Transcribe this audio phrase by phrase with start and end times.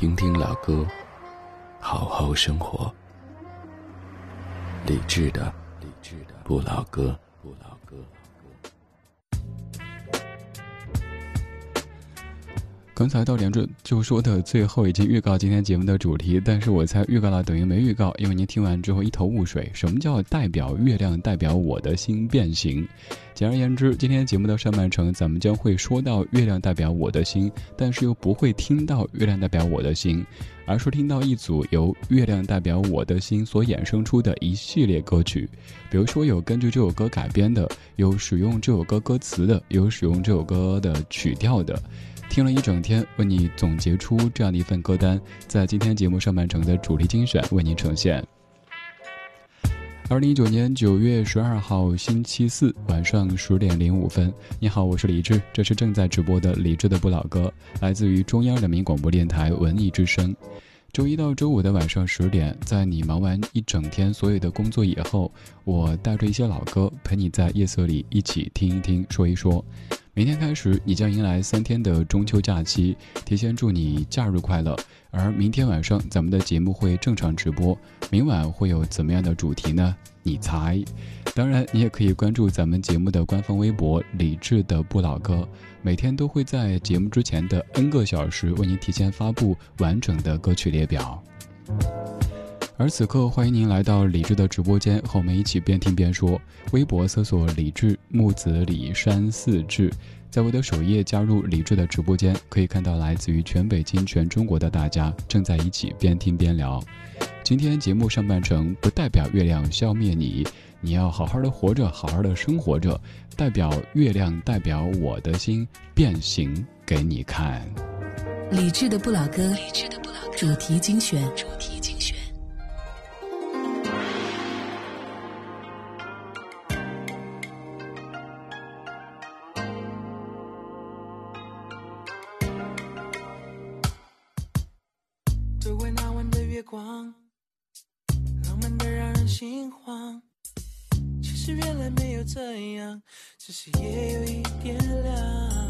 [0.00, 0.86] 听听老歌，
[1.78, 2.90] 好好生活。
[4.86, 7.98] 理智的，理智的不老歌，不老歌。
[12.94, 19.68] 刚才到点准就说的最后已经预告今天节目的主题，但是我猜预告了等于没预告，因为您听完之后一头雾水。
[19.74, 22.86] 什么叫代表月亮代表我的心变形？
[23.34, 30.24] 简而言之，今天节目的上半程，咱们将会说到月亮代表我的心，但是又不会听到月亮代表我的心，
[30.66, 35.48] 而是听到一组由月亮代表我的心所衍生出的一系列歌曲。
[35.90, 41.82] 比如说有根据这首歌改编的，有使用这首歌歌词的，有使用这首歌的曲调的。
[42.30, 48.24] 听了一整天，为你总结出这样的一份歌单，在今天节目上半程的主题精选为您呈现。
[50.08, 60.34] 二零一九年九月十二号星期四晚上十点零五分，你好，我是李志，这是正在直播的李志的不老歌，来自于中央人民广播电台文艺之声。
[60.92, 65.32] 周一到周五的晚上十点，在你忙完一整天所有的工作以后，
[65.64, 69.64] 我带着一些老歌，陪你在夜色里一起听一听，说一说。
[70.12, 74.76] 明天开始，你将迎来三天的中秋假期，提前祝你假日快乐。
[75.12, 77.78] 而明天晚上，咱们的节目会正常直播。
[78.10, 79.96] 明晚会有怎么样的主题呢？
[80.24, 80.82] 你猜？
[81.32, 85.48] 当然，你也可以关注咱们节目的官方微博“理智的不老歌”，
[85.80, 91.22] 每天都会在节目之前的 N 个小时为您提前发布完整的歌曲列表。
[92.80, 96.40] 而此刻，欢迎您来到李智的直播间，和我们一起边听边说。
[96.72, 99.92] 微博搜索“李智木子李山四志”，
[100.32, 106.82] 在我的首页加入李智的直播间，可以看到来自于全北京、全中国的大家正在一起边听边聊。
[107.44, 110.42] 今天节目上半程不代表月亮消灭你，
[110.80, 112.98] 你要好好的活着，好好的生活着。
[113.36, 117.62] 代表月亮，代表我的心变形给你看。
[118.50, 119.54] 李智的不老歌，
[120.34, 122.16] 主题精选主题精选。
[141.50, 143.02] 原来没有这样，
[143.38, 145.69] 只是夜有一点凉。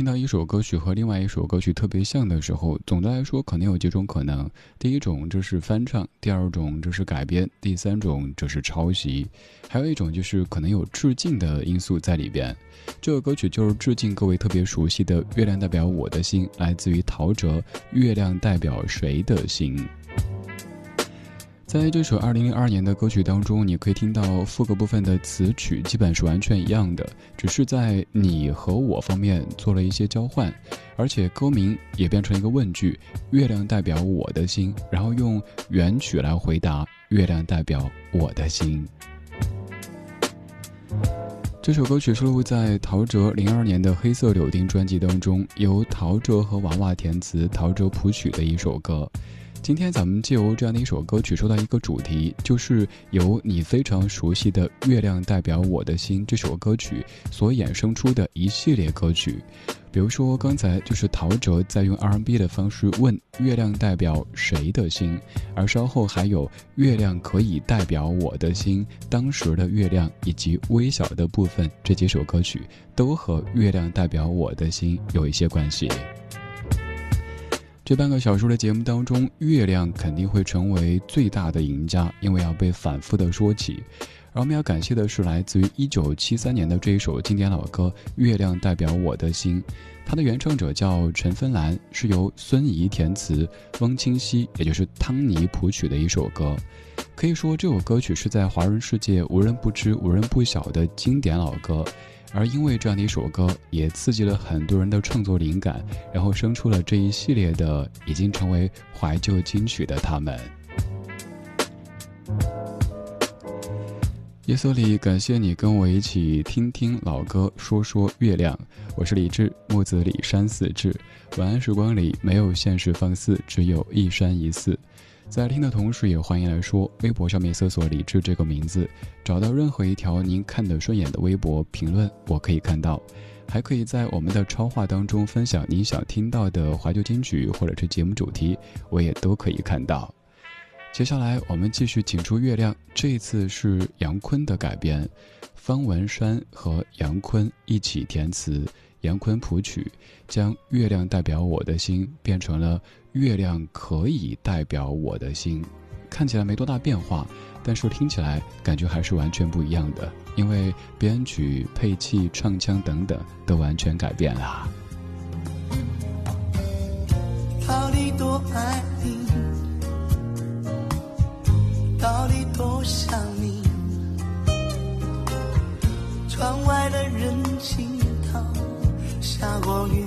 [0.00, 4.48] 听到一首歌曲和另外一首歌曲特别像的时候，总的来说可能有几种可能：
[4.78, 9.28] 第一种就是翻唱，第二种就是改编，第三种就是抄袭，
[9.68, 12.56] 还有一种就是可能有致敬的因素在里边。
[12.98, 17.60] 这个歌曲就是致敬各位特别熟悉的《月亮代表我的心》，来自于陶喆，
[17.92, 19.76] 《月亮代表谁的心》。
[21.70, 30.52] 在这首二零零二年的歌曲当中，你可以听到副歌部分的词曲基本是完全一样的，只是在你和我方面做了一些交换，
[30.96, 32.98] 而且歌名也变成一个问句
[33.30, 38.84] ：“月亮代表我的心”，然后用原曲来回答：“月亮代表我的心”。
[41.62, 49.08] 这首歌曲收录在陶喆零二年的《黑色柳丁》专辑当中，由陶喆和娃娃填词，陶喆谱曲的一首歌。
[49.62, 59.38] 今天咱们借由这样的一首歌曲，说到一个主题，就是由你非常熟悉的《月亮代表我的心》这首歌曲所衍生出的一系列歌曲。
[59.92, 65.20] 比如说，刚才就是陶喆在用 R&B 的方式问“月亮代表谁的心”，
[65.54, 72.62] 而稍后还有“月亮可以代表我的心”，当时的月亮以及微小的部分，这几首歌曲
[72.96, 75.88] 都和“月亮代表我的心”有一些关系。
[77.90, 83.82] 这半个小时的节目当中，月亮肯定会成为最大的赢家，因为要被反复的说起。
[84.32, 89.60] 而我们要感谢的是来自于一九七三年的这一首经典老歌《月亮代表我的心》，
[90.06, 93.48] 它的原唱者叫陈芬兰，是由孙怡填词，
[93.80, 96.54] 翁清溪也就是汤尼谱曲的一首歌。
[97.16, 101.84] 可以说，这首歌曲是在华人世界无人不知、无人不晓的经典老歌。
[102.32, 110.38] 而因为这样的一首歌，也刺激了很多人的创作灵感，然后生出了这一系列的已经成为怀旧金曲的他们。
[114.46, 118.58] 夜色里，感谢你跟我一起听听老歌，说说月亮。
[118.96, 120.94] 我是李志，木子李山寺志。
[121.36, 124.76] 晚安时光里，没有现实放肆，只有一山一寺。
[125.30, 128.90] 在听的同时，也欢迎来说，微博上面搜索“李志”这个名字，
[129.22, 133.00] 找到任何一条您看得顺眼的微博评论，我可以看到。
[133.46, 140.12] 还可以在我们的超话当中分享您想听到的怀旧金曲或者是节目主题，我也都可以看到。
[140.92, 145.08] 接下来我们继续请出月亮，这一次是杨坤的改编，
[145.54, 148.64] 方文山和杨坤一起填词。
[149.02, 149.90] 杨坤谱曲，
[150.28, 152.78] 将“月亮代表我的心”变成了
[153.12, 155.64] “月亮可以代表我的心”，
[156.08, 157.26] 看起来没多大变化，
[157.62, 164.68] 但是听起来感觉还是完全不一样的，因为编曲、配器、唱腔等等都完全改变了。
[167.66, 169.26] 到底多爱你？
[171.98, 173.62] 到底多想你？
[176.28, 177.86] 窗外的人行
[178.32, 178.44] 道。
[179.20, 180.04] 下过雨，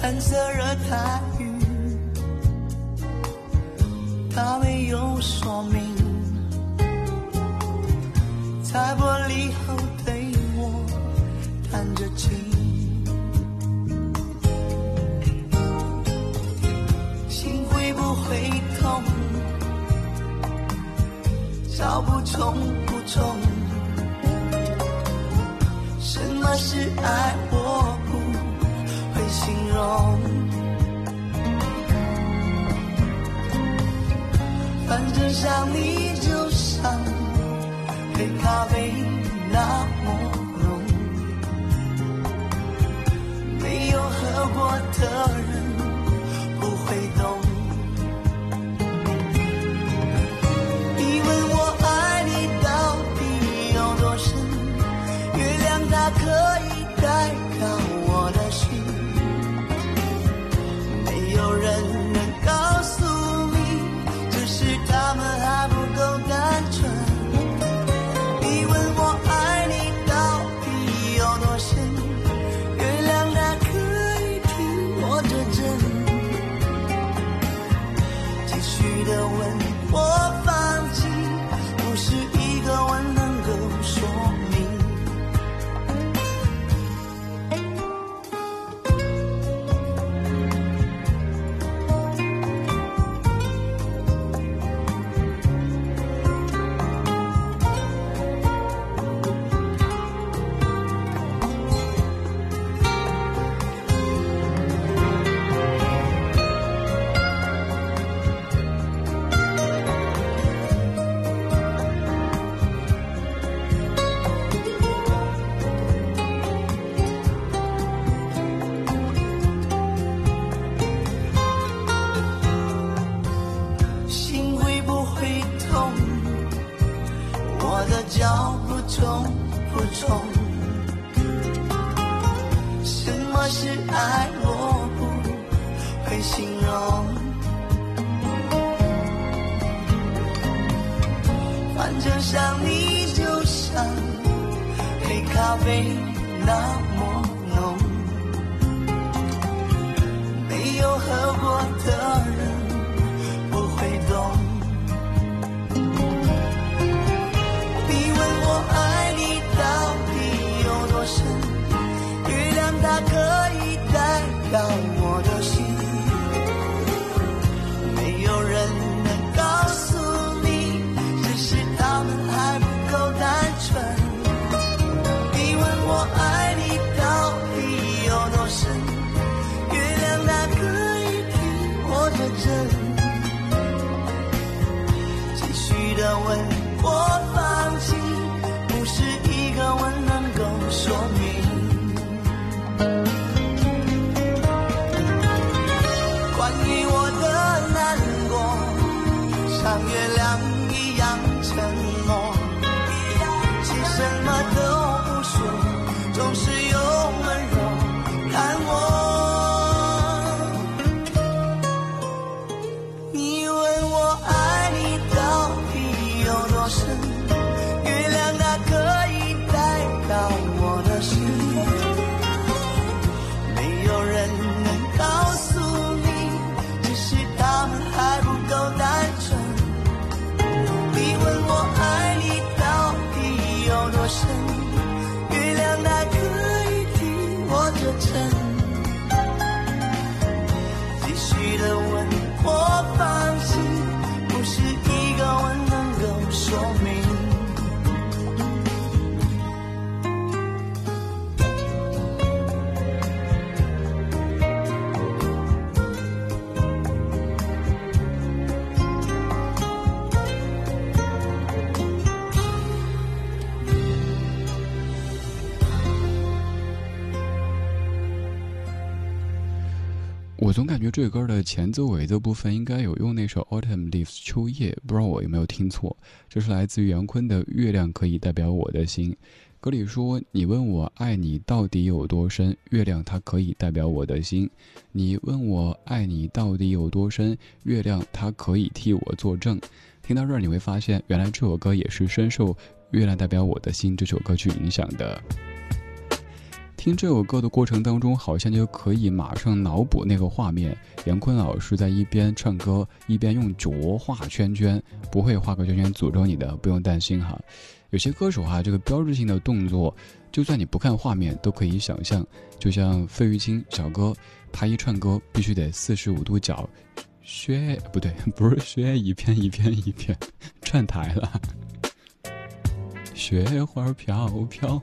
[0.00, 1.52] 蓝色热带雨，
[4.34, 5.94] 它没有说明，
[8.62, 9.76] 在玻璃后
[10.06, 10.70] 对我
[11.70, 12.30] 弹着琴，
[17.28, 18.50] 心会不会
[18.80, 19.02] 痛？
[21.76, 22.54] 找不重
[22.86, 23.36] 不着，
[26.00, 26.48] 什么。
[26.60, 27.56] 是爱，我
[29.28, 29.76] 形容。
[34.86, 36.90] 反正想你就像
[38.14, 38.92] 杯咖啡
[39.52, 39.58] 那
[40.04, 40.06] 么
[40.62, 40.64] 浓，
[43.60, 45.00] 没有喝过的
[45.36, 45.48] 人
[46.58, 47.22] 不会懂。
[50.96, 51.54] 你问我
[51.84, 51.86] 爱
[52.24, 52.30] 你
[52.62, 52.66] 到
[53.18, 53.20] 底
[53.74, 54.26] 有多深，
[55.36, 56.22] 月亮它可。
[57.00, 57.47] 我。
[270.68, 275.96] 感觉这首歌的前奏尾奏部分应该有用那首《Autumn Leaves》秋叶，不知道我有没有听错。
[276.28, 279.10] 这是来自于杨坤的《月亮可以代表我的心》。
[279.60, 284.48] 歌里说：“你问我爱你到底有多深，月亮它可以代表我的心。
[284.92, 289.58] 你问我爱你到底有多深，月亮它可以替我作证。”
[290.06, 292.52] 听到这儿，你会发现，原来这首歌也是深受
[292.90, 295.18] 《月亮代表我的心》这首歌曲影响的。
[296.88, 304.82] 听这首歌的过程当中，好像就可以马上脑补那个画面：杨坤老师在一边唱歌，一边用脚画圈圈。
[305.12, 307.38] 不会画个圈圈诅咒你的，不用担心哈。
[307.90, 309.94] 有些歌手哈，这个标志性的动作，
[310.32, 312.26] 就算你不看画面都可以想象。
[312.58, 314.14] 就像费玉清小哥，
[314.50, 316.66] 他一唱歌必须得四十五度角，
[317.20, 320.16] 削不对，不是削一片一片一片，
[320.62, 321.38] 串台了。
[323.12, 324.80] 雪花飘飘。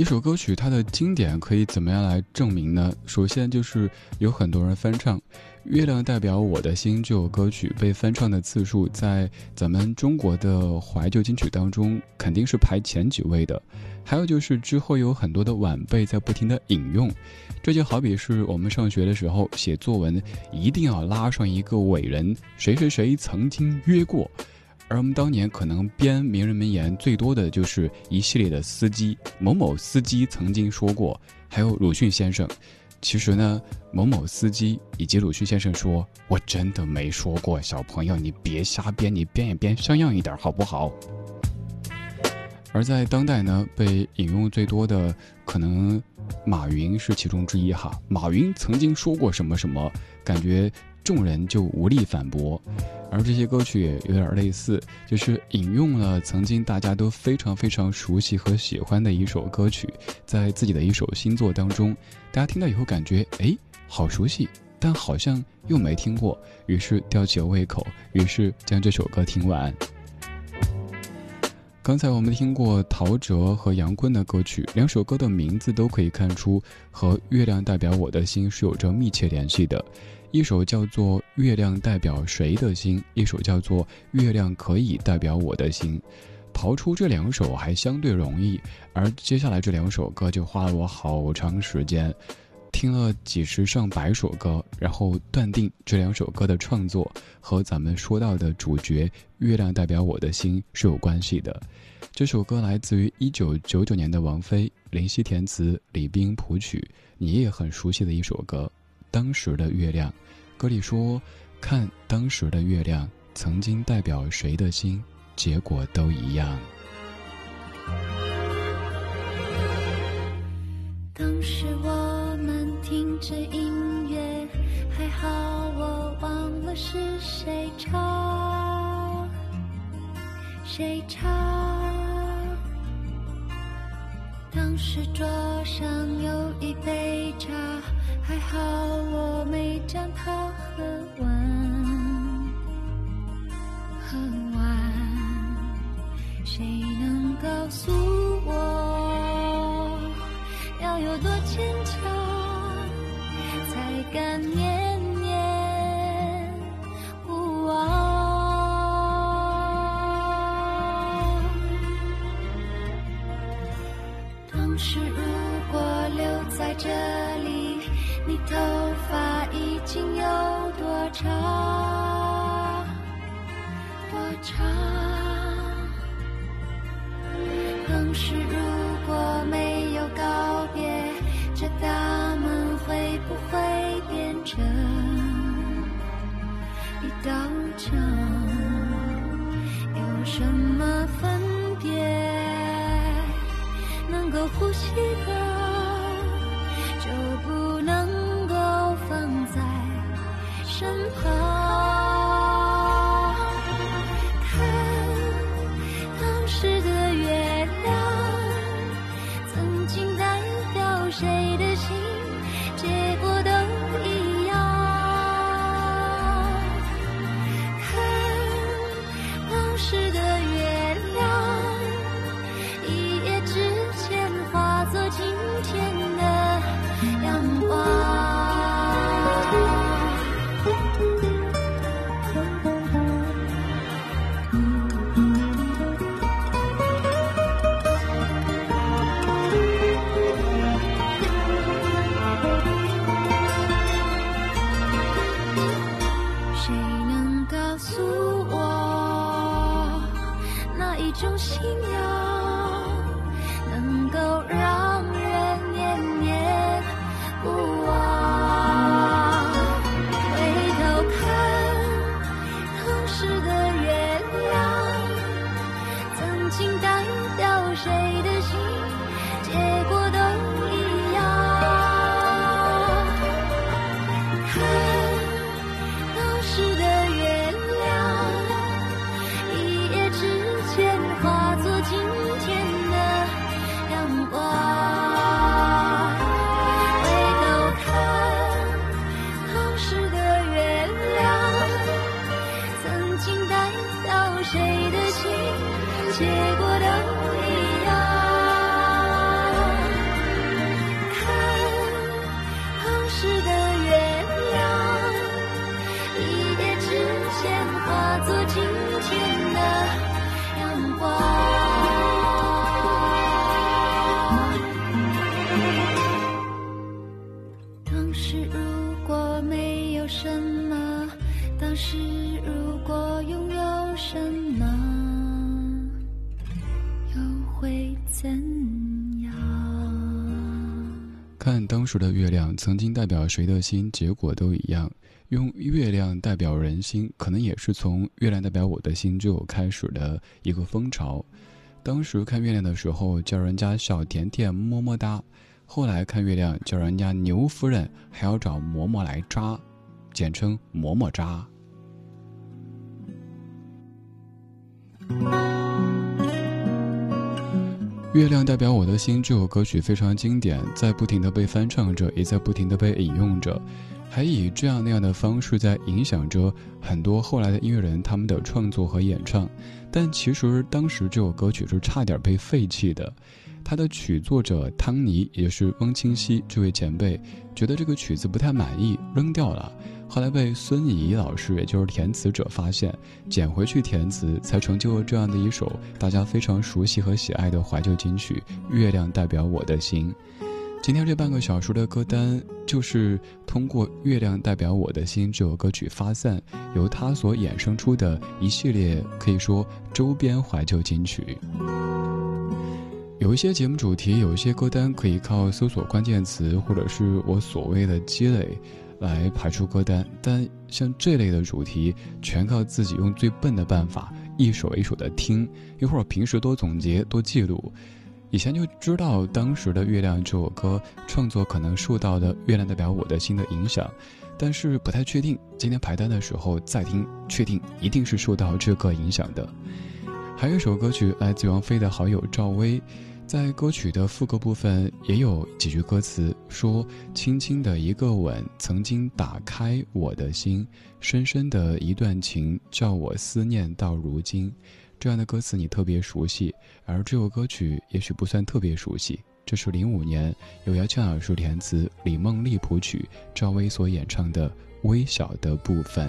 [0.00, 2.90] 一首歌曲它的经典可以怎么样来证明呢？
[3.04, 3.88] 首先就是
[4.18, 5.18] 有很多人翻唱，
[5.64, 13.60] 《月亮代表我的心》这首歌曲被翻唱的次数在咱们中国的怀旧金曲当中肯定是排前几位的。
[14.02, 17.12] 还有就是之后有很多的晚辈在不停的引用，
[17.62, 20.18] 这就好比是我们上学的时候写作文
[20.50, 24.30] 一定要拉上一个伟人，谁谁谁曾经约过。
[24.90, 31.18] 而我们当年可能编名人名言最多的就是一系列的司机，某某司机曾经说过，
[31.48, 32.46] 还有鲁迅先生。
[33.00, 40.92] 其实呢，某某司机以及鲁迅先生说：“我真的没说过，小朋友你别瞎编，你编一编像样一点好不好？”
[42.72, 46.02] 而在当代呢，被引用最多的可能
[46.44, 47.96] 马云是其中之一哈。
[48.08, 49.90] 马云曾经说过什么什么，
[50.24, 50.70] 感觉
[51.02, 52.60] 众人就无力反驳。
[53.10, 59.92] 而这些歌曲也有点类似，就是引用了曾经大家都非常非常熟悉和喜欢的一首歌曲，
[60.24, 61.92] 在自己的一首新作当中，
[62.30, 63.52] 大家听到以后感觉哎，
[63.88, 69.74] 好熟悉，但好像又没听过，于是吊起了胃口，于是将这首歌听完。
[71.82, 79.84] 刚才我们听过陶喆和杨坤的歌曲，两首歌的名字都可以看出和《月亮代表我的心》是有着密切联系的。
[80.32, 86.00] 一首叫做《月亮代表谁的心》，一首叫做《月亮可以代表我的心》。
[86.52, 88.60] 刨出这两首还相对容易，
[88.92, 92.14] 而接下来这两首歌就花了我好长时间。
[92.70, 97.10] 听了几十上百首歌，然后断定这两首歌的创作
[97.40, 99.06] 和咱们说到的主角
[99.38, 101.60] 《月亮代表我的心》是有关系的。
[102.12, 108.70] 这首歌来自于一九九九年的王菲，林夕填词，李冰谱曲，你也很熟悉的一首歌
[109.10, 110.10] 《当时的月亮》。
[110.56, 111.20] 歌里说
[111.60, 115.02] ：“看当时的月亮，曾经代表谁的心，
[115.36, 116.58] 结果都一样。”
[121.14, 124.48] 当时我们听着音乐，
[124.90, 125.28] 还好
[125.76, 129.28] 我忘了是谁唱，
[130.64, 131.89] 谁唱。
[134.52, 135.24] 当时桌
[135.64, 135.86] 上
[136.22, 137.48] 有一杯茶，
[138.20, 140.82] 还好我没将它喝
[141.20, 141.28] 完，
[144.00, 144.18] 喝
[144.56, 144.60] 完。
[146.44, 146.64] 谁
[147.00, 147.92] 能告诉
[148.44, 150.00] 我，
[150.82, 152.00] 要有多坚强，
[153.68, 154.79] 才敢念
[164.82, 165.14] 是如
[165.70, 165.78] 果
[166.16, 166.24] 留
[166.56, 166.88] 在这
[167.44, 167.78] 里，
[168.26, 168.56] 你头
[169.10, 170.22] 发已经有
[170.78, 171.28] 多长？
[174.10, 174.66] 多长？
[177.86, 178.56] 当时如
[179.06, 181.12] 果没有告别，
[181.54, 184.64] 这大门会不会变成
[187.02, 187.30] 一道
[187.76, 187.94] 墙？
[331.90, 334.88] 说的月亮，曾经代表谁的心，结果都一样。
[335.30, 341.24] 用月亮代表人心，可能也是从“月亮代表我的心”就开始的一个风潮。
[341.82, 345.20] 当时看月亮的时候，叫人家小甜甜么么哒；
[345.66, 349.58] 后来看月亮，叫人家牛夫人，还要找嬷嬷来扎，
[350.14, 351.44] 简称嬷嬷扎。
[358.12, 363.62] 月亮代表我的心这首歌曲非常经典，在不停的被翻唱着，也在不停的被引用着，
[364.10, 369.48] 还以这样那样的方式在影响着很多后来的音乐人他们的创作和演唱。
[369.92, 373.12] 但其实当时这首歌曲是差点被废弃的，
[373.62, 377.20] 它的曲作者汤尼，也是翁清溪这位前辈，
[377.54, 379.72] 觉得这个曲子不太满意，扔掉了。
[380.12, 382.92] 后来被孙怡老师，也就是填词者发现，
[383.28, 385.70] 捡回去填词，才成就了这样的一首
[386.00, 388.42] 大家非常熟悉和喜爱的怀旧金曲
[388.74, 390.12] 《月亮代表我的心》。
[390.82, 396.42] 今天这半个小时的歌单，就是通过《月亮代表我的心》这首歌曲发散，
[396.74, 401.38] 由它所衍生出的一系列可以说周边怀旧金曲。
[403.20, 408.58] 有一些节目主题，有一些歌单可以靠搜索关键词，或者是我所谓的积累，
[409.00, 410.06] 来排出歌单。
[410.22, 417.72] 但像这类的主题，全靠自己用最笨的办法，一首一首的听，一会儿我平时多总结多记录。
[418.30, 423.90] 以前就知道当时的《月亮》这首歌创作可能受到的《月亮代表我的心》的影响，
[424.38, 425.36] 但是不太确定。
[425.58, 429.48] 今天排单的时候再听，确定一定是受到这个影响的。
[430.36, 432.80] 还有一首歌曲来自王菲的好友赵薇。
[433.30, 440.66] 在歌曲的副歌部分也有几句歌词，说：“轻轻的一个吻，曾经打开我的心；
[440.98, 444.52] 深深的一段情，叫我思念到如今。”
[444.98, 446.52] 这样的歌词你特别熟悉，
[446.84, 449.20] 而这首歌曲也许不算特别熟悉。
[449.46, 454.50] 这是零五年由姚谦老师填词、李梦丽谱曲、赵薇所演唱的
[454.82, 456.08] 《微小的部分》。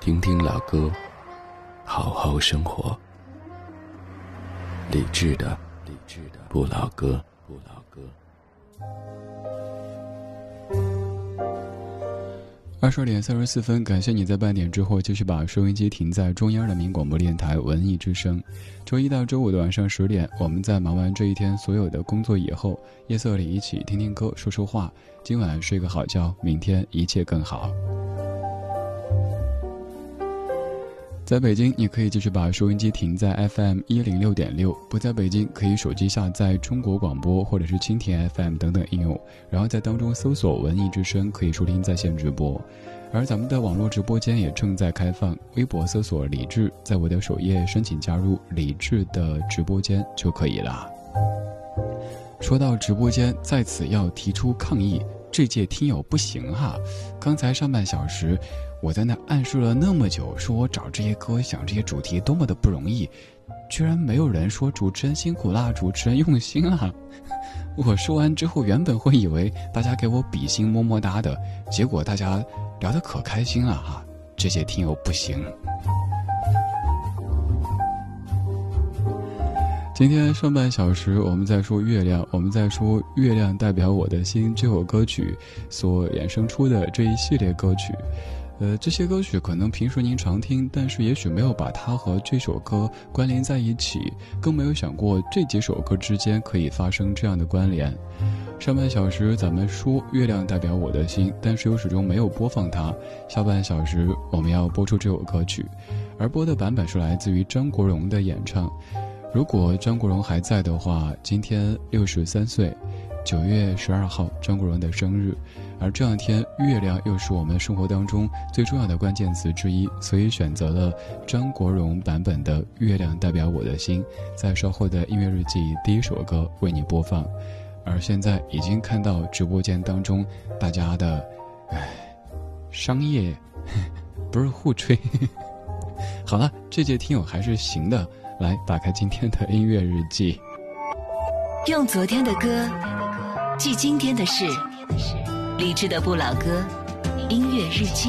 [0.00, 0.90] 听听老歌，
[1.84, 2.98] 好好生活。
[4.90, 8.00] 理智的，理智的不老歌，不老歌。
[12.80, 18.42] 二十二点三十四分，感谢你在半点之后继续把收音机停在中央人民广播电台文艺之声。
[18.86, 24.90] 周一到周五的晚上十点，我们在忙完这一天所有的工作以后，夜色里一起听听歌，说说话。
[25.22, 27.70] 今晚睡个好觉，明天一切更好。
[31.30, 39.16] 在北京，你可以继续把收音机停在 FM 一零六点六；不在北京，可以手机下载中国广播或者是蜻蜓 FM 等等应用，
[39.48, 42.60] 然后在当中搜索“文艺之声”，可以收听在线直播。
[43.12, 50.90] 而咱们的网络直播间也正在开放，微博搜索“李志”，在我的首页申请加入李志的直播间就可以了。
[52.40, 55.00] 说到直播间，在此要提出抗议，
[55.32, 56.76] 这届听友不行哈！
[57.20, 58.38] 刚才上半小时。
[58.82, 63.06] 我在那暗示了那么久，说我找这些歌、想这些主题多么的不容易，
[63.68, 66.90] 居然没有人说主持人辛苦啦，主持人用心啊！
[67.76, 71.36] 我说完之后，原本会以为大家给我比心、么么哒的，
[71.70, 72.42] 结果大家
[72.80, 74.02] 聊得可开心了哈！
[74.34, 75.44] 这些听友不行。
[80.00, 85.36] 今天上半小时我们在说月亮，我们在说《月亮代表我的心》这首歌曲
[85.68, 87.92] 所衍生出的这一系列歌曲。
[88.60, 94.10] 呃，这些歌曲可能平时您常听，但是也许没有把它和这首歌关联在一起，
[94.40, 97.94] 更没有想过这几首歌之间可以发生这样的关联。
[98.58, 102.90] 上半小时咱们说《月亮代表我的心》，但是又始终没有播放它。
[103.28, 105.62] 下半小时我们要播出这首歌曲，
[106.18, 108.72] 而播的版本是来自于张国荣的演唱。
[109.32, 112.76] 如果张国荣还在的话，今天六十三岁，
[113.24, 115.32] 九月十二号，张国荣的生日。
[115.78, 120.92] 而这两天，月亮又是我们生活当中最重要的关键词之一，所以选择了
[121.28, 124.02] 张国荣版本的《月亮代表我的心》，
[124.36, 127.24] 在稍后的音乐日记第一首歌为你播放。
[127.84, 130.26] 而现在已经看到直播间当中
[130.58, 131.24] 大家的，
[131.70, 131.88] 唉，
[132.72, 133.32] 商业
[134.32, 134.98] 不是互吹。
[136.26, 138.06] 好了，这届听友还是行的，
[138.40, 140.40] 来打开今天的音乐日记，
[141.66, 142.48] 用昨天的歌
[143.58, 144.46] 记今天的事。
[145.58, 146.64] 理智的不老歌，
[147.28, 148.08] 音乐日记。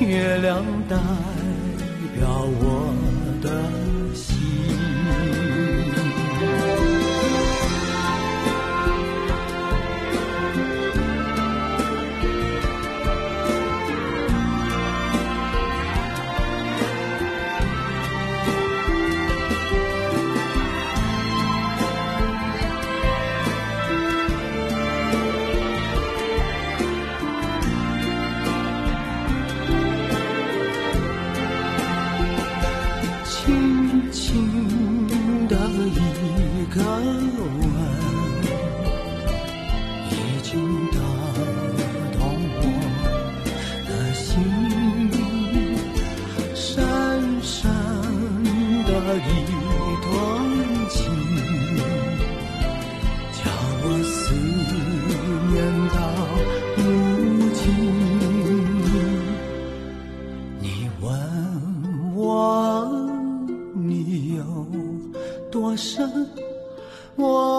[0.00, 0.96] 月亮代
[2.14, 2.28] 表
[2.60, 2.94] 我
[3.42, 3.77] 的
[55.94, 55.96] 到
[56.76, 56.80] 如
[57.54, 57.62] 今。
[60.60, 60.64] 你
[61.00, 61.06] 问
[62.14, 62.22] 我
[63.74, 64.42] 你有
[65.50, 66.26] 多深，
[67.16, 67.57] 我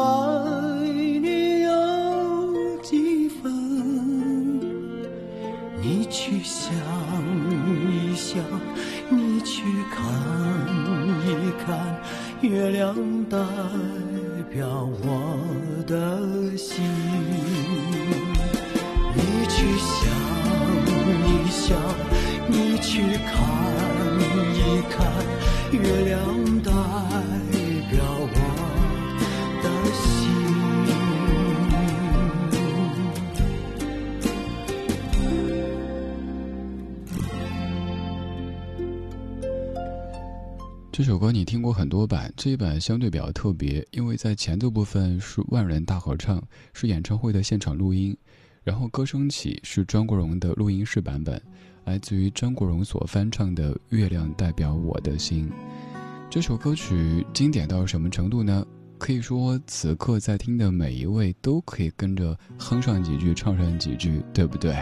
[41.89, 48.15] 多版，这一版相对比较特别，因为在前奏部分是万人大合唱，是演唱会的现场录音，
[48.63, 51.41] 然后歌声起是张国荣的录音室版本，
[51.86, 55.49] 来自于张国荣所翻唱的《月亮代表我的心》。
[56.30, 58.63] 这首歌曲经典到什么程度呢？
[58.99, 64.75] 可以说此刻在听的每一位都可以跟着哼上几句，唱上几句，对不对？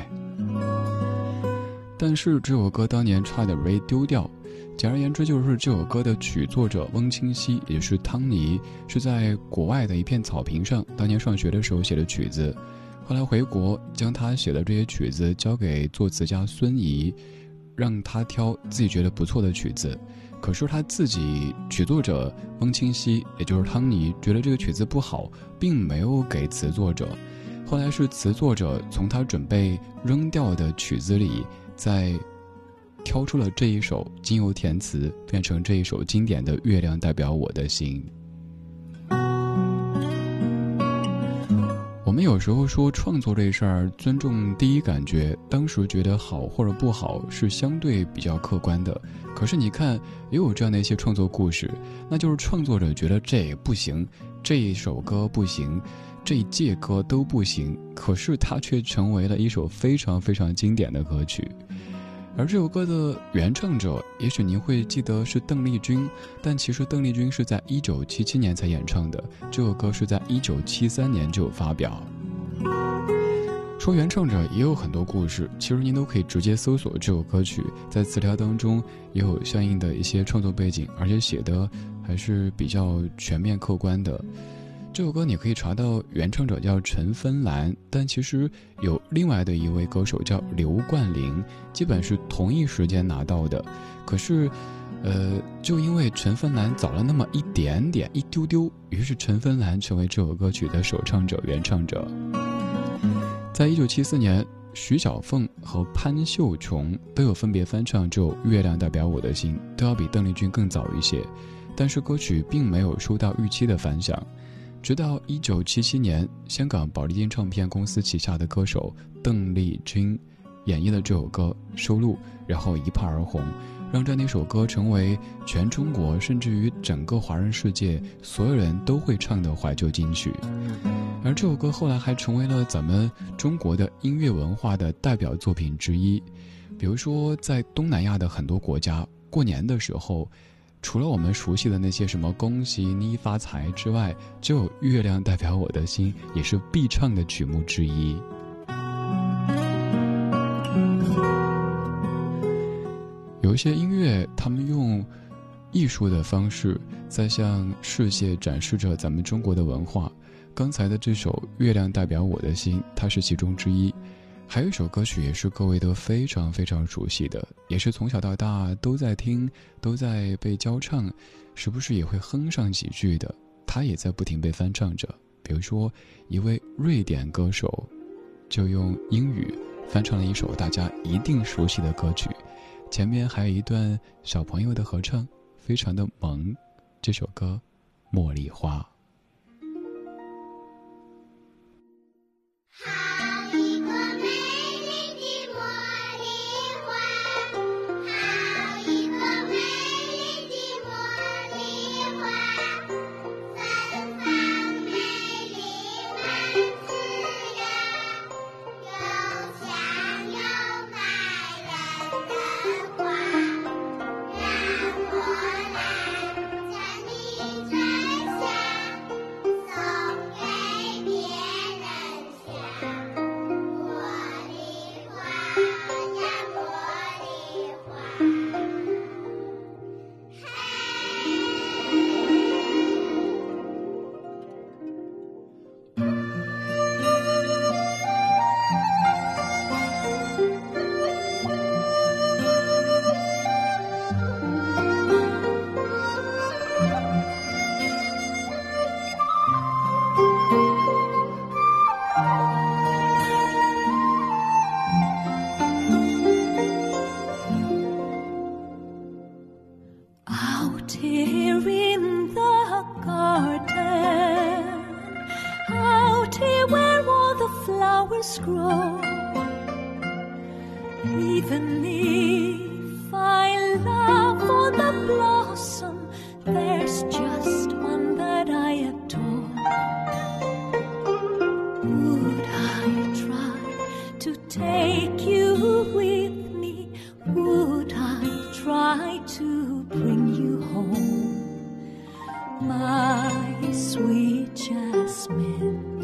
[1.99, 4.29] 但是这首歌当年差点被丢掉。
[4.77, 12.55] 简而言之，就是这首歌的曲作者翁清溪，也就是汤尼，是在国外的一片草坪上，当年上学的时候写的曲子。
[13.03, 17.11] 后来回国，将他写的这些曲子交给作词家孙怡，
[17.75, 19.99] 让他挑自己觉得不错的曲子。
[20.39, 27.09] 可是他自己曲作者翁清溪，也就是汤尼，觉得这个曲子不好，并没有给词作者。
[27.65, 31.43] 后来是词作者从他准备扔掉的曲子里，
[31.75, 32.13] 在。
[33.07, 38.05] 挑出了这一首，经由填词变成这一首经典的《月亮代表我的心》。
[42.03, 49.01] 我们有时候说创作这事儿，尊重第一感觉，当时觉得好或者不好是相对比较客观的。
[49.33, 49.97] 可是你看，
[50.29, 51.73] 也有这样的一些创作故事，
[52.09, 54.05] 那就是创作者觉得这不行，
[54.43, 55.81] 这一首歌不行，
[56.25, 61.49] 这一届歌都不行，可是它却成为了一首非常非常经典的歌曲。
[62.37, 66.07] 而这首歌的原唱者，也许您会记得是邓丽君，
[66.39, 71.99] 但其实邓丽君是在一九七七年才演唱的，这首歌是在一九七三年就发表。
[73.79, 81.67] 说原唱者也有很多故事，其实您都可以直接搜索这首歌曲，在词条当中也有相应的一些创作背景，而且写的
[82.03, 84.23] 还是比较全面客观的。
[84.97, 88.49] 这首歌你可以查到原唱者叫陈芬兰，但其实
[88.81, 93.63] 有另外的一位歌手叫刘冠霖，基本是同一时间拿到的。
[94.07, 94.49] 可是，
[95.03, 102.07] 呃，就因为陈芬兰早了那么一点点、一丢丢，于是陈芬兰成为这首歌曲的首唱者、原唱者。
[103.53, 111.23] 在一九七四年，徐小凤和潘秀琼都有分别翻唱这首《月亮代表我的心》，都要比邓丽君更早一些，
[111.75, 114.19] 但是歌曲并没有收到预期的反响。
[114.87, 120.17] 直到一九七七年，香港宝丽金唱片公司旗下的歌手邓丽君
[120.63, 122.17] 演绎了这首歌，收录，
[122.47, 123.43] 然后一炮而红，
[123.91, 130.33] 让这样的一首歌成为全中国甚至于整个华人世界所有人都会唱的怀旧金曲。
[131.21, 136.23] 而这首歌后来还成为了咱们中国的音乐文化的代表作品之一，
[136.79, 140.25] 比如说在东南亚的很多国家，过年的时候。
[140.81, 148.17] 除了我们熟悉的那些什么“恭喜你发财”之外，就有《月亮代表我的心》也是必唱的曲目之一。
[153.41, 155.03] 有一些音乐，他们用
[155.71, 160.11] 艺术的方式在向世界展示着咱们中国的文化。
[160.53, 161.31] 刚才的这首
[161.63, 163.93] 《月亮代表我的心》，它是其中之一。
[164.49, 169.47] 还有一首歌曲也是各位都非常非常熟悉的，也是从小到大都在听，
[169.81, 171.11] 都在被教唱，
[171.53, 173.33] 时不时也会哼上几句的。
[173.67, 175.07] 它也在不停被翻唱着。
[175.43, 175.91] 比如说，
[176.29, 177.87] 一位瑞典歌手，
[178.49, 179.53] 就用英语
[179.87, 182.29] 翻唱了一首大家一定熟悉的歌曲，
[182.89, 185.27] 前面还有一段小朋友的合唱，
[185.57, 186.55] 非常的萌。
[187.01, 187.59] 这首歌
[188.17, 188.79] 《茉莉花》。
[292.67, 295.95] My sweet Jasmine.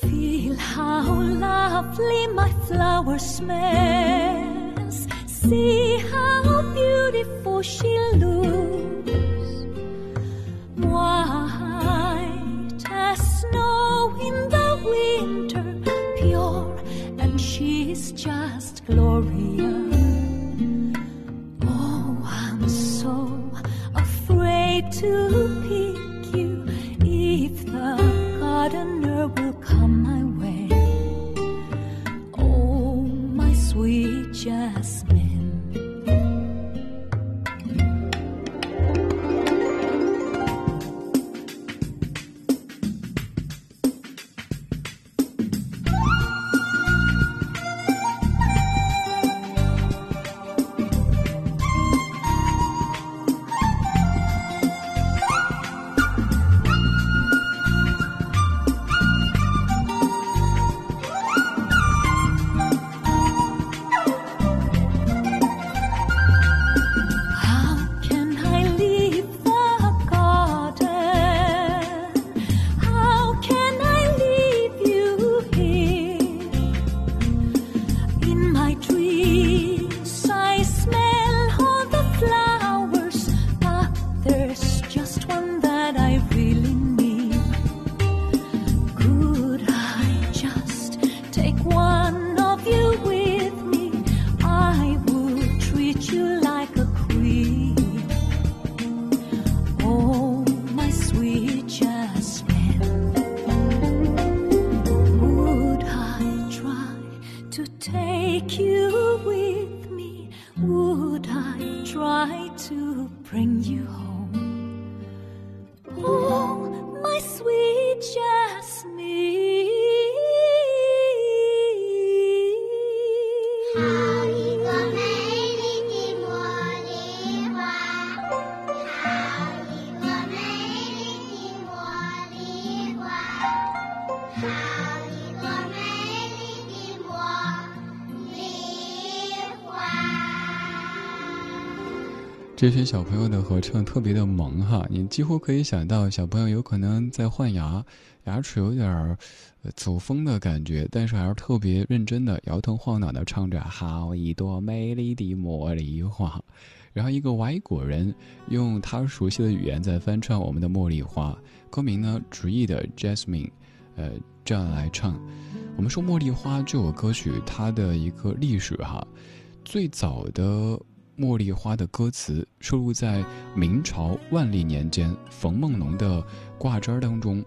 [0.00, 5.08] Feel how lovely my flower smells.
[5.26, 8.37] See how beautiful she looks.
[84.98, 85.47] Just one
[142.58, 147.84] 这群小朋友的合唱特别的萌哈，你几乎可以想到小朋友有可能在换牙，
[148.24, 149.16] 牙齿有点儿
[149.76, 156.42] 走风的感觉，但是还是特别认真的摇头晃脑的唱着“好一朵美丽的茉莉花”，
[156.92, 158.12] 然后一个外国人
[158.48, 161.30] 用他熟悉的语言在翻唱我们的《茉莉花》，
[161.70, 163.52] 歌名呢直译的 Jasmine，
[163.94, 164.10] 呃
[164.44, 165.16] 这样来唱。
[165.76, 169.06] 我们说《茉莉花》这首歌曲它的一个历史哈，
[169.64, 170.76] 最早的。
[171.18, 176.24] 茉莉花的歌词收录在明朝万历年间冯梦龙的
[176.56, 177.44] 挂针儿当中，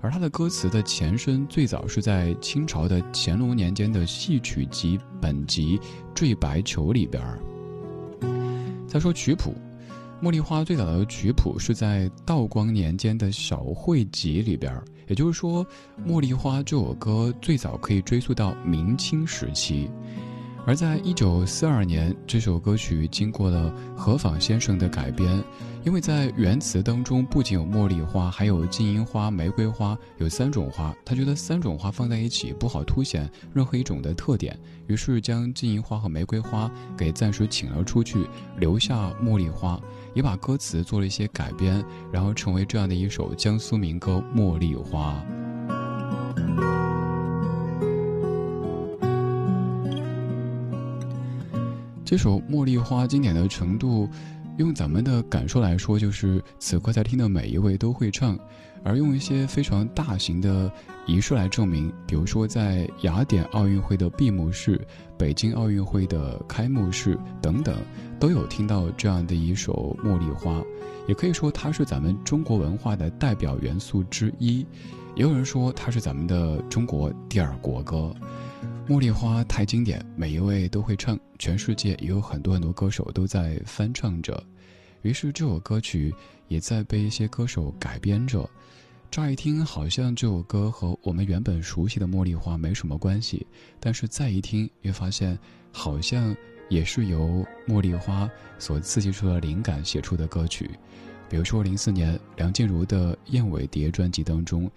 [0.00, 5.76] 而它的歌词的前身最早是在清朝的乾隆年间的戏曲集本集
[6.14, 7.22] 《坠白球》里边。
[8.88, 9.54] 再说曲谱，
[10.26, 15.62] 《茉莉花》最早的曲谱是在道光年间的小会集里边，也就是说，
[16.08, 19.90] 《茉莉花》这首歌最早可以追溯到明清时期。
[20.66, 25.42] 而在一九四二年，这首歌曲经过了何坊先生的改编，
[25.84, 30.94] 因为在原词当中不仅有茉莉花，还有金银花、玫瑰花，有三种花。
[31.04, 34.56] 他觉得三种花放在一起不好凸显任何一种的特点，
[34.86, 38.26] 于是将金银花和玫瑰花给暂时请了出去，
[38.58, 39.80] 留下茉莉花，
[40.14, 41.82] 也把歌词做了一些改编，
[42.12, 45.20] 然后成为这样的一首江苏民歌《茉莉花》。
[52.10, 54.08] 这首《茉莉花》经典的程度，
[54.56, 58.34] 用咱们的感受来说，就是此刻在听的每一位都会唱；
[58.82, 60.68] 而用一些非常大型的
[61.06, 64.84] 仪式来证明，比如说在雅典奥运会的闭幕式、
[65.16, 67.76] 北京奥运会的开幕式等等，
[68.18, 70.58] 都有听到这样的一首《茉莉花》，
[71.06, 74.66] 也可以说它是咱们中国文化的代表元素之一。
[75.14, 78.12] 也有人说它是咱们的中国第二国歌。
[78.90, 84.42] 茉莉花太经典，每一位都会唱，全世界也有很多很多歌手都在翻唱着。
[85.02, 86.12] 于是这首歌曲
[86.48, 88.50] 也在被一些歌手改编着。
[89.08, 93.46] 乍一听好像这首歌和我们原本熟悉的《茉莉花》没什么关系，
[93.78, 95.38] 但是再一听，又发现
[95.70, 96.34] 好像
[96.68, 98.28] 也是由茉莉花
[98.58, 100.68] 所刺激出的灵感写出的歌曲。
[101.28, 104.68] 比如说，零四年梁静茹的《燕尾蝶》专辑当中，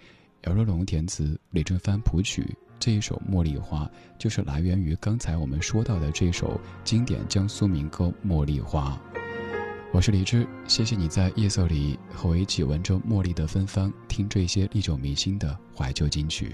[0.42, 2.46] 姚若龙填词，李正帆谱曲，
[2.78, 3.84] 这一首《茉莉花》
[4.18, 9.00] 就是来源于刚才我们说到的这首经典江苏民歌《茉莉花》。
[9.92, 16.52] 我是李志，谢谢你在夜色里和我一起闻着茉莉的芬芳，听这些历久弥新的怀旧金曲。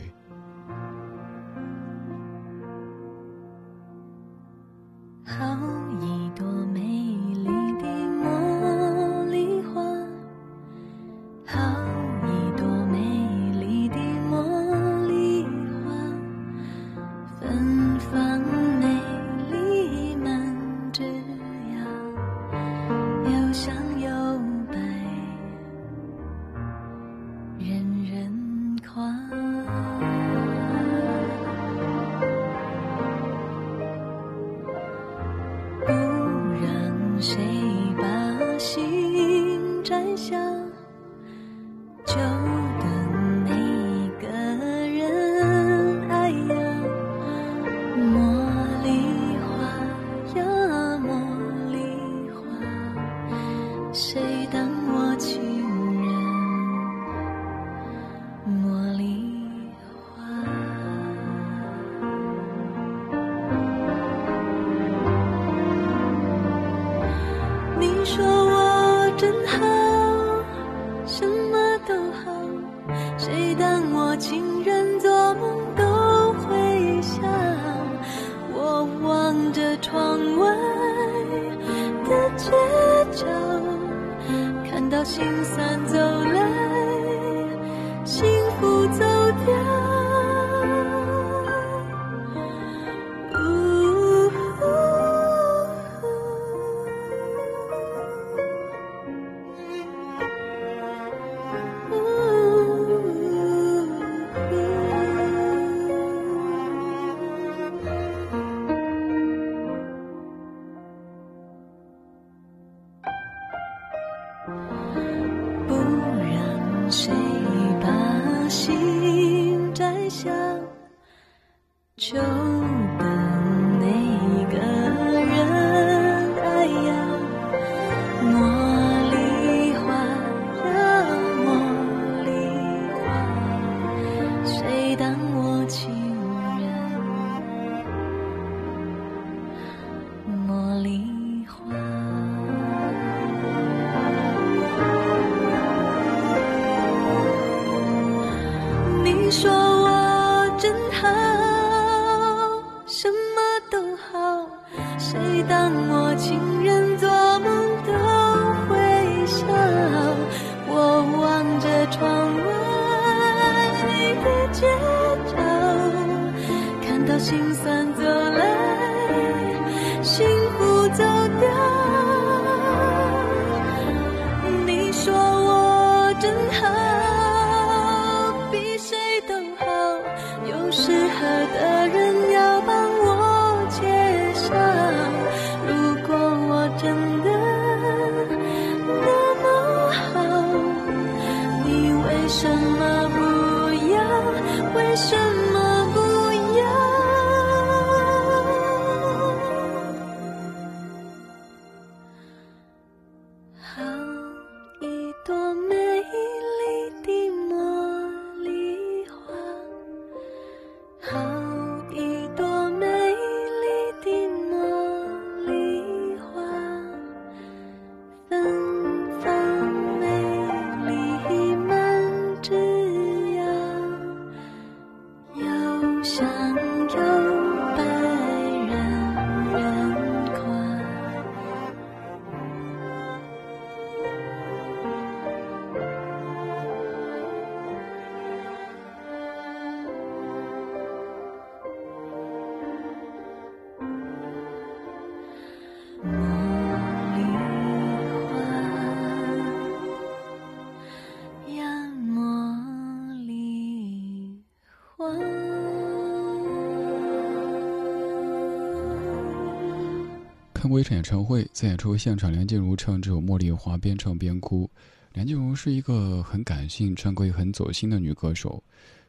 [260.60, 264.68] 看过一场演唱会，在演出现场，梁静茹唱这首《茉莉花》，边唱边哭。
[265.14, 268.62] 梁静茹是一个很感性、唱歌也很走心的女歌手。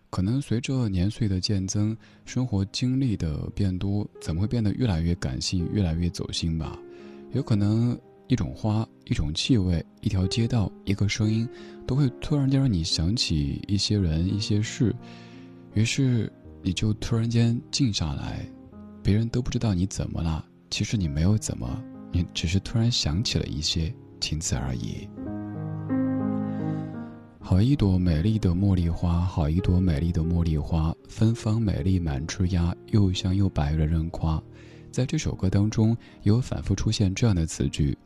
[0.10, 6.80] 可能随着年岁的渐增，生活经历的变多，怎么会变得越来越感性、越来越走心吧？
[7.34, 8.00] 有可能
[8.30, 11.46] 一种花、一种气味、一条街道、一个声音，
[11.86, 14.96] 都会突然间让你想起一些人、一些事，
[15.74, 16.32] 于是
[16.64, 18.50] 你就突然间静下来，
[19.04, 25.08] 别人都不知道你怎么了，其实你没有怎么，你只是突然想起了一些，仅此而已。
[27.42, 34.42] 好一朵美丽的茉莉花，好一朵美丽的茉莉花，芬芳美丽满枝桠，又香又白，人人夸。
[34.92, 37.98] 在这首歌当中，有反复出现这样的词句，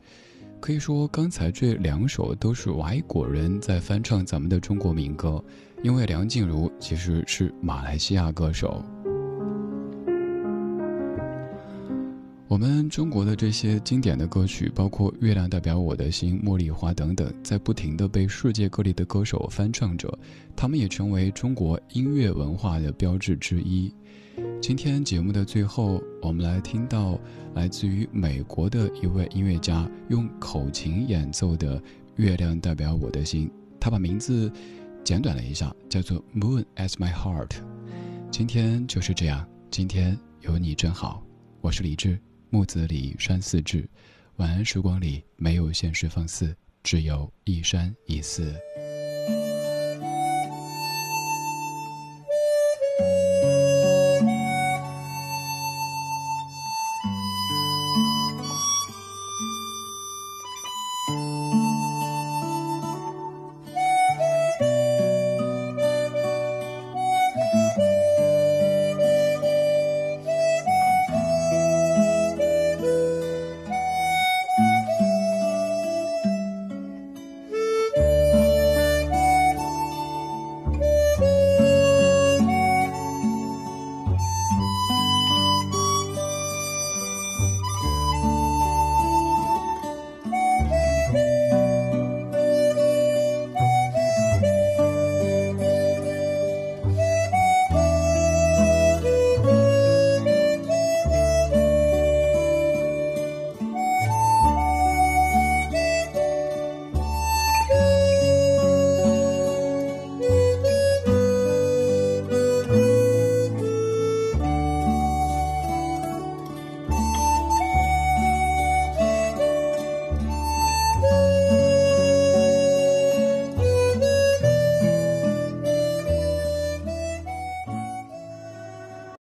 [0.60, 5.44] 可以说刚才这两首都是外国人在翻唱咱们的中国民歌，
[5.84, 8.84] 因为梁静茹其实是马来西亚歌手。
[12.56, 20.18] 我们中国的这些经典的歌曲，包括《月亮代表我的心》《茉莉花》等等，在不停的被世界各地的歌手翻唱着，
[20.56, 23.94] 他们也成为中国音乐文化的标志之一。
[24.62, 27.20] 今天节目的最后，我们来听到
[27.54, 31.78] 来自于美国的一位音乐家用口琴演奏的
[32.16, 33.50] 《月亮代表我的心》，
[33.82, 34.50] 他把名字
[35.04, 37.48] 简短了一下，叫做《Moon as My Heart》。
[38.32, 41.22] 今天就是这样，今天有你真好，
[41.60, 42.18] 我是李志。
[42.56, 43.86] 木子李山寺志，
[44.38, 48.56] 晚安时光里没有现实放肆，只有一山一寺。